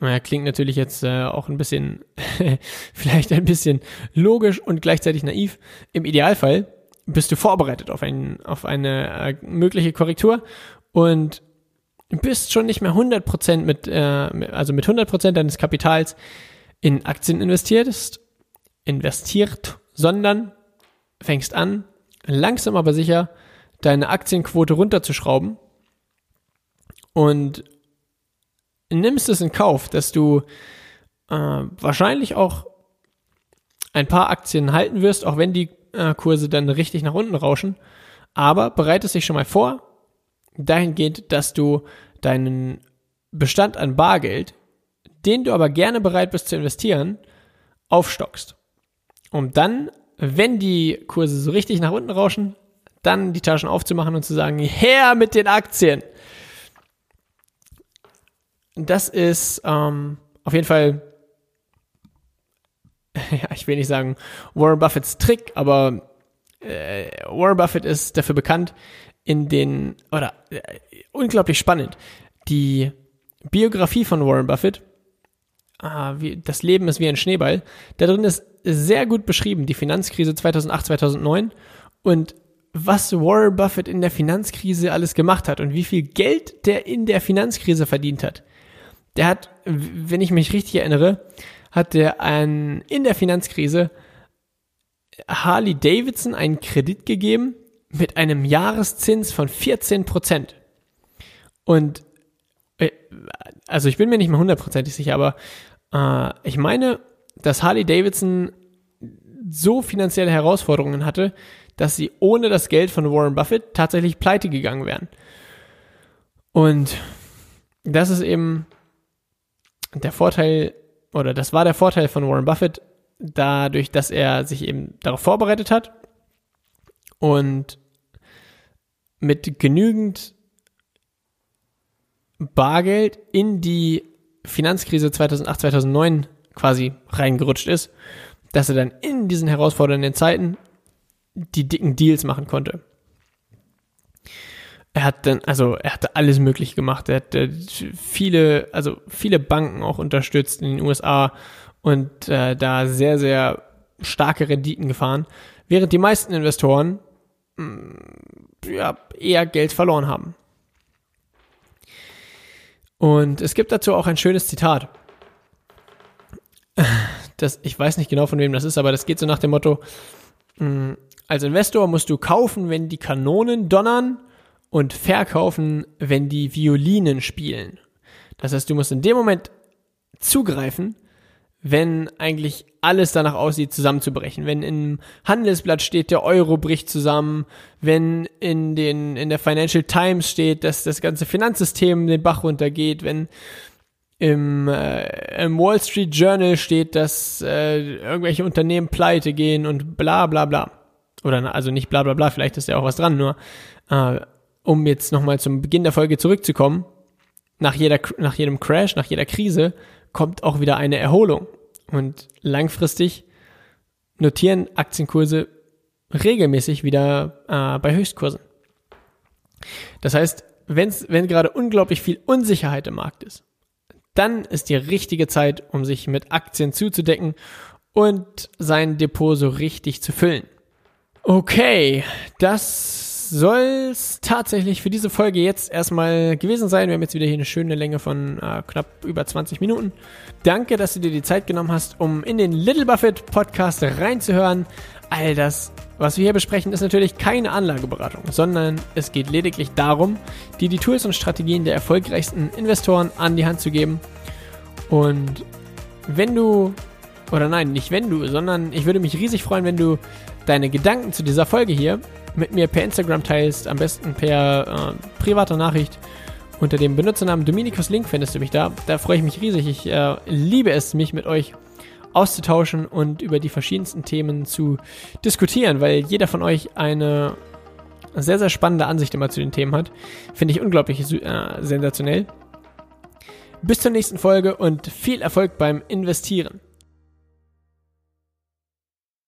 naja, 0.00 0.20
klingt 0.20 0.44
natürlich 0.44 0.76
jetzt 0.76 1.02
äh, 1.02 1.24
auch 1.24 1.48
ein 1.48 1.58
bisschen, 1.58 2.04
vielleicht 2.94 3.32
ein 3.32 3.44
bisschen 3.44 3.80
logisch 4.14 4.60
und 4.60 4.80
gleichzeitig 4.80 5.22
naiv. 5.22 5.58
Im 5.92 6.04
Idealfall 6.04 6.66
bist 7.06 7.32
du 7.32 7.36
vorbereitet 7.36 7.90
auf, 7.90 8.02
ein, 8.02 8.40
auf 8.44 8.64
eine 8.64 9.08
äh, 9.08 9.36
mögliche 9.42 9.92
Korrektur 9.92 10.42
und 10.92 11.42
bist 12.08 12.52
schon 12.52 12.66
nicht 12.66 12.80
mehr 12.80 12.92
100% 12.92 13.58
mit, 13.58 13.88
äh, 13.88 14.00
also 14.50 14.72
mit 14.72 14.86
100% 14.86 15.32
deines 15.32 15.58
Kapitals 15.58 16.16
in 16.80 17.04
Aktien 17.04 17.40
investierst, 17.40 18.20
investiert, 18.84 19.78
sondern 19.92 20.52
fängst 21.22 21.54
an, 21.54 21.84
langsam 22.24 22.76
aber 22.76 22.92
sicher 22.92 23.30
deine 23.80 24.08
Aktienquote 24.08 24.74
runterzuschrauben 24.74 25.56
und 27.12 27.64
nimmst 28.90 29.28
es 29.28 29.40
in 29.40 29.52
Kauf, 29.52 29.88
dass 29.88 30.12
du 30.12 30.42
äh, 31.28 31.34
wahrscheinlich 31.34 32.34
auch 32.34 32.66
ein 33.92 34.06
paar 34.06 34.30
Aktien 34.30 34.72
halten 34.72 35.02
wirst, 35.02 35.24
auch 35.24 35.36
wenn 35.36 35.52
die 35.52 35.70
äh, 35.92 36.14
Kurse 36.14 36.48
dann 36.48 36.68
richtig 36.68 37.02
nach 37.02 37.14
unten 37.14 37.34
rauschen, 37.34 37.76
aber 38.34 38.70
bereitest 38.70 39.14
dich 39.14 39.24
schon 39.24 39.36
mal 39.36 39.44
vor, 39.44 39.82
dahingehend, 40.56 41.32
dass 41.32 41.54
du 41.54 41.84
deinen 42.20 42.80
Bestand 43.30 43.76
an 43.76 43.96
Bargeld, 43.96 44.54
den 45.24 45.44
du 45.44 45.52
aber 45.52 45.68
gerne 45.68 46.00
bereit 46.00 46.30
bist 46.30 46.48
zu 46.48 46.56
investieren, 46.56 47.18
aufstockst. 47.88 48.56
Um 49.30 49.52
dann, 49.52 49.90
wenn 50.18 50.58
die 50.58 51.04
Kurse 51.06 51.40
so 51.40 51.52
richtig 51.52 51.80
nach 51.80 51.92
unten 51.92 52.10
rauschen, 52.10 52.56
dann 53.02 53.32
die 53.32 53.40
Taschen 53.40 53.68
aufzumachen 53.68 54.14
und 54.14 54.24
zu 54.24 54.34
sagen, 54.34 54.58
her 54.58 55.14
mit 55.14 55.34
den 55.34 55.46
Aktien. 55.46 56.02
Das 58.74 59.08
ist 59.08 59.62
ähm, 59.64 60.18
auf 60.44 60.52
jeden 60.52 60.66
Fall, 60.66 61.02
ja, 63.14 63.48
ich 63.54 63.66
will 63.66 63.76
nicht 63.76 63.86
sagen 63.86 64.16
Warren 64.54 64.78
Buffetts 64.78 65.18
Trick, 65.18 65.52
aber 65.54 66.10
äh, 66.60 67.10
Warren 67.26 67.56
Buffett 67.56 67.84
ist 67.84 68.16
dafür 68.16 68.34
bekannt, 68.34 68.74
in 69.24 69.48
den, 69.48 69.96
oder 70.10 70.32
äh, 70.50 70.60
unglaublich 71.12 71.58
spannend, 71.58 71.96
die 72.48 72.92
Biografie 73.50 74.04
von 74.04 74.24
Warren 74.24 74.46
Buffett, 74.46 74.82
ah, 75.78 76.14
wie, 76.18 76.36
das 76.36 76.62
Leben 76.62 76.88
ist 76.88 76.98
wie 76.98 77.08
ein 77.08 77.16
Schneeball, 77.16 77.62
da 77.98 78.06
drin 78.06 78.24
ist 78.24 78.42
sehr 78.64 79.06
gut 79.06 79.26
beschrieben, 79.26 79.66
die 79.66 79.74
Finanzkrise 79.74 80.34
2008, 80.34 80.86
2009 80.86 81.52
und 82.02 82.34
was 82.72 83.12
Warren 83.12 83.56
Buffett 83.56 83.88
in 83.88 84.00
der 84.00 84.10
Finanzkrise 84.10 84.92
alles 84.92 85.14
gemacht 85.14 85.48
hat 85.48 85.60
und 85.60 85.72
wie 85.72 85.84
viel 85.84 86.02
Geld 86.02 86.66
der 86.66 86.86
in 86.86 87.06
der 87.06 87.20
Finanzkrise 87.20 87.86
verdient 87.86 88.22
hat 88.22 88.42
der 89.18 89.26
hat, 89.26 89.50
wenn 89.64 90.20
ich 90.20 90.30
mich 90.30 90.52
richtig 90.52 90.76
erinnere, 90.76 91.26
hat 91.72 91.92
der 91.92 92.20
ein, 92.20 92.82
in 92.88 93.02
der 93.02 93.16
Finanzkrise 93.16 93.90
Harley 95.26 95.74
Davidson 95.74 96.36
einen 96.36 96.60
Kredit 96.60 97.04
gegeben 97.04 97.56
mit 97.90 98.16
einem 98.16 98.44
Jahreszins 98.44 99.32
von 99.32 99.48
14 99.48 100.04
Prozent. 100.04 100.54
Und 101.64 102.04
äh, 102.78 102.90
also 103.66 103.88
ich 103.88 103.96
bin 103.96 104.08
mir 104.08 104.18
nicht 104.18 104.28
mehr 104.28 104.38
hundertprozentig 104.38 104.94
sicher, 104.94 105.14
aber 105.14 105.34
äh, 105.92 106.32
ich 106.48 106.56
meine, 106.56 107.00
dass 107.42 107.62
Harley 107.62 107.84
Davidson 107.84 108.52
so 109.48 109.82
finanzielle 109.82 110.30
Herausforderungen 110.30 111.04
hatte, 111.04 111.32
dass 111.76 111.96
sie 111.96 112.10
ohne 112.20 112.48
das 112.48 112.68
Geld 112.68 112.90
von 112.90 113.10
Warren 113.10 113.34
Buffett 113.34 113.74
tatsächlich 113.74 114.18
pleite 114.18 114.48
gegangen 114.48 114.84
wären. 114.84 115.08
Und 116.52 116.96
das 117.84 118.10
ist 118.10 118.20
eben 118.20 118.66
der 119.94 120.12
Vorteil, 120.12 120.74
oder 121.12 121.34
das 121.34 121.52
war 121.52 121.64
der 121.64 121.74
Vorteil 121.74 122.08
von 122.08 122.28
Warren 122.28 122.44
Buffett, 122.44 122.82
dadurch, 123.18 123.90
dass 123.90 124.10
er 124.10 124.44
sich 124.44 124.66
eben 124.66 124.94
darauf 125.02 125.20
vorbereitet 125.20 125.70
hat 125.70 125.92
und 127.18 127.78
mit 129.20 129.58
genügend 129.58 130.34
Bargeld 132.38 133.18
in 133.32 133.60
die 133.60 134.04
Finanzkrise 134.44 135.10
2008, 135.10 135.60
2009 135.60 136.26
quasi 136.58 136.92
reingerutscht 137.08 137.68
ist, 137.68 137.90
dass 138.52 138.68
er 138.68 138.74
dann 138.74 138.92
in 139.00 139.28
diesen 139.28 139.48
herausfordernden 139.48 140.14
Zeiten 140.14 140.56
die 141.34 141.68
dicken 141.68 141.96
Deals 141.96 142.24
machen 142.24 142.46
konnte. 142.46 142.80
er 144.92 145.04
hat 145.04 145.26
dann, 145.26 145.40
also 145.44 145.76
er 145.76 145.92
hatte 145.92 146.16
alles 146.16 146.40
möglich 146.40 146.74
gemacht. 146.74 147.08
Er 147.08 147.16
hat 147.16 147.34
äh, 147.34 147.50
viele, 147.94 148.68
also 148.72 148.96
viele 149.06 149.38
Banken 149.38 149.82
auch 149.82 149.98
unterstützt 149.98 150.60
in 150.62 150.76
den 150.76 150.84
USA 150.84 151.32
und 151.82 152.28
äh, 152.28 152.56
da 152.56 152.86
sehr, 152.86 153.18
sehr 153.18 153.62
starke 154.00 154.48
Renditen 154.48 154.88
gefahren, 154.88 155.26
während 155.68 155.92
die 155.92 155.98
meisten 155.98 156.32
Investoren 156.32 156.98
mh, 157.56 157.64
mm, 157.66 158.70
ja, 158.72 158.96
eher 159.16 159.46
Geld 159.46 159.72
verloren 159.72 160.08
haben. 160.08 160.34
Und 162.98 163.40
es 163.40 163.54
gibt 163.54 163.70
dazu 163.70 163.94
auch 163.94 164.08
ein 164.08 164.16
schönes 164.16 164.48
Zitat. 164.48 164.88
Das, 167.38 167.58
ich 167.62 167.78
weiß 167.78 167.96
nicht 167.96 168.10
genau, 168.10 168.26
von 168.26 168.38
wem 168.38 168.52
das 168.52 168.64
ist, 168.64 168.76
aber 168.76 168.92
das 168.92 169.06
geht 169.06 169.18
so 169.18 169.26
nach 169.26 169.38
dem 169.38 169.50
Motto, 169.50 169.80
mh, 170.58 170.68
mm, 170.68 170.96
als 171.28 171.42
Investor 171.42 171.86
musst 171.88 172.08
du 172.08 172.16
kaufen, 172.16 172.70
wenn 172.70 172.88
die 172.88 172.96
Kanonen 172.96 173.68
donnern 173.68 174.18
und 174.70 174.94
verkaufen, 174.94 175.86
wenn 175.98 176.28
die 176.28 176.54
Violinen 176.54 177.20
spielen. 177.20 177.78
Das 178.38 178.52
heißt, 178.52 178.68
du 178.70 178.74
musst 178.74 178.92
in 178.92 179.02
dem 179.02 179.16
Moment 179.16 179.50
zugreifen, 180.20 180.96
wenn 181.60 182.08
eigentlich 182.18 182.66
alles 182.80 183.12
danach 183.12 183.34
aussieht, 183.34 183.72
zusammenzubrechen. 183.72 184.46
Wenn 184.46 184.62
im 184.62 185.00
Handelsblatt 185.24 185.82
steht, 185.82 186.10
der 186.10 186.22
Euro 186.22 186.56
bricht 186.56 186.88
zusammen, 186.88 187.46
wenn 187.80 188.26
in 188.40 188.76
den, 188.76 189.16
in 189.16 189.28
der 189.28 189.40
Financial 189.40 189.82
Times 189.82 190.30
steht, 190.30 190.64
dass 190.64 190.84
das 190.84 191.00
ganze 191.00 191.26
Finanzsystem 191.26 192.06
den 192.06 192.22
Bach 192.22 192.44
runtergeht, 192.44 193.02
wenn 193.02 193.28
im, 194.18 194.68
äh, 194.68 195.44
im 195.44 195.58
Wall 195.58 195.80
Street 195.80 196.14
Journal 196.14 196.56
steht, 196.56 196.94
dass 196.94 197.40
äh, 197.42 197.96
irgendwelche 197.96 198.44
Unternehmen 198.44 198.88
pleite 198.88 199.32
gehen 199.32 199.66
und 199.66 199.96
bla 199.96 200.26
bla 200.26 200.44
bla. 200.44 200.72
Oder 201.24 201.54
also 201.54 201.70
nicht 201.70 201.88
bla 201.88 202.02
bla 202.02 202.14
bla, 202.14 202.30
vielleicht 202.30 202.56
ist 202.56 202.68
ja 202.68 202.76
auch 202.76 202.84
was 202.84 202.96
dran, 202.96 203.16
nur 203.16 203.36
äh, 203.90 204.20
um 204.62 204.86
jetzt 204.86 205.12
nochmal 205.12 205.40
zum 205.40 205.62
Beginn 205.62 205.82
der 205.82 205.92
Folge 205.92 206.18
zurückzukommen, 206.18 206.84
nach, 207.58 207.74
jeder, 207.74 207.98
nach 208.18 208.34
jedem 208.34 208.60
Crash, 208.60 208.96
nach 208.96 209.06
jeder 209.06 209.24
Krise 209.24 209.74
kommt 210.12 210.42
auch 210.42 210.60
wieder 210.60 210.76
eine 210.76 210.98
Erholung. 210.98 211.46
Und 211.90 212.28
langfristig 212.42 213.24
notieren 214.18 214.68
Aktienkurse 214.74 215.48
regelmäßig 216.12 216.84
wieder 216.84 217.44
äh, 217.48 217.78
bei 217.78 217.94
Höchstkursen. 217.94 218.40
Das 220.00 220.14
heißt, 220.14 220.44
wenn's, 220.66 221.06
wenn 221.08 221.28
gerade 221.28 221.50
unglaublich 221.50 222.02
viel 222.02 222.20
Unsicherheit 222.26 222.86
im 222.86 222.94
Markt 222.94 223.22
ist, 223.22 223.44
dann 224.18 224.44
ist 224.44 224.68
die 224.68 224.76
richtige 224.76 225.28
Zeit, 225.28 225.62
um 225.72 225.84
sich 225.84 226.08
mit 226.08 226.32
Aktien 226.32 226.72
zuzudecken 226.72 227.34
und 227.92 228.50
sein 228.58 228.98
Depot 228.98 229.36
so 229.38 229.48
richtig 229.48 230.02
zu 230.02 230.12
füllen. 230.12 230.44
Okay, 231.22 232.04
das 232.38 233.30
soll 233.30 233.90
es 233.90 234.20
tatsächlich 234.20 234.82
für 234.82 234.90
diese 234.90 235.10
Folge 235.10 235.40
jetzt 235.40 235.70
erstmal 235.70 236.36
gewesen 236.36 236.68
sein. 236.68 236.88
Wir 236.88 236.94
haben 236.94 237.02
jetzt 237.02 237.14
wieder 237.14 237.26
hier 237.26 237.34
eine 237.34 237.44
schöne 237.44 237.74
Länge 237.74 237.98
von 237.98 238.38
äh, 238.38 238.62
knapp 238.66 239.04
über 239.04 239.26
20 239.26 239.60
Minuten. 239.60 239.92
Danke, 240.42 240.76
dass 240.76 240.94
du 240.94 241.00
dir 241.00 241.10
die 241.10 241.22
Zeit 241.22 241.46
genommen 241.46 241.70
hast, 241.70 242.00
um 242.00 242.24
in 242.24 242.38
den 242.38 242.52
Little 242.52 242.86
Buffett 242.86 243.26
Podcast 243.26 243.82
reinzuhören. 243.82 244.66
All 245.10 245.34
das, 245.34 245.72
was 245.98 246.16
wir 246.16 246.24
hier 246.24 246.32
besprechen, 246.32 246.72
ist 246.72 246.80
natürlich 246.80 247.16
keine 247.16 247.50
Anlageberatung, 247.52 248.22
sondern 248.30 248.80
es 248.94 249.12
geht 249.12 249.30
lediglich 249.30 249.70
darum, 249.74 250.16
dir 250.60 250.68
die 250.68 250.78
Tools 250.78 251.04
und 251.06 251.14
Strategien 251.14 251.64
der 251.64 251.74
erfolgreichsten 251.74 252.50
Investoren 252.56 253.10
an 253.16 253.36
die 253.36 253.46
Hand 253.46 253.60
zu 253.60 253.70
geben. 253.70 254.00
Und 254.90 255.44
wenn 256.06 256.34
du, 256.34 256.74
oder 257.32 257.48
nein, 257.48 257.72
nicht 257.72 257.90
wenn 257.90 258.10
du, 258.10 258.26
sondern 258.26 258.72
ich 258.72 258.86
würde 258.86 259.00
mich 259.00 259.14
riesig 259.14 259.42
freuen, 259.42 259.64
wenn 259.64 259.76
du 259.76 259.98
deine 260.46 260.70
Gedanken 260.70 261.12
zu 261.12 261.22
dieser 261.22 261.46
Folge 261.46 261.72
hier 261.72 262.00
mit 262.36 262.52
mir 262.52 262.68
per 262.68 262.84
Instagram 262.84 263.22
teilst, 263.22 263.66
am 263.68 263.76
besten 263.76 264.14
per 264.14 264.94
äh, 264.94 265.22
privater 265.22 265.56
Nachricht. 265.56 265.98
Unter 266.60 266.76
dem 266.76 266.96
Benutzernamen 266.96 267.44
Dominikus 267.44 267.88
Link 267.88 268.08
findest 268.08 268.34
du 268.34 268.40
mich 268.40 268.50
da. 268.50 268.72
Da 268.86 268.98
freue 268.98 269.18
ich 269.18 269.22
mich 269.22 269.40
riesig. 269.40 269.68
Ich 269.68 269.86
äh, 269.86 270.16
liebe 270.26 270.70
es, 270.70 270.94
mich 270.94 271.12
mit 271.12 271.26
euch 271.26 271.52
auszutauschen 272.18 272.86
und 272.86 273.22
über 273.22 273.40
die 273.40 273.48
verschiedensten 273.48 274.02
Themen 274.02 274.44
zu 274.44 274.76
diskutieren, 275.24 275.80
weil 275.80 276.04
jeder 276.06 276.26
von 276.26 276.42
euch 276.42 276.76
eine 276.76 277.36
sehr, 278.14 278.38
sehr 278.38 278.50
spannende 278.50 278.86
Ansicht 278.86 279.14
immer 279.14 279.28
zu 279.28 279.40
den 279.40 279.52
Themen 279.52 279.74
hat. 279.74 279.90
Finde 280.34 280.52
ich 280.52 280.60
unglaublich 280.60 281.00
äh, 281.00 281.48
sensationell. 281.60 282.26
Bis 283.62 283.80
zur 283.80 283.90
nächsten 283.90 284.18
Folge 284.18 284.56
und 284.56 284.86
viel 284.86 285.20
Erfolg 285.20 285.58
beim 285.58 285.82
Investieren. 285.88 286.60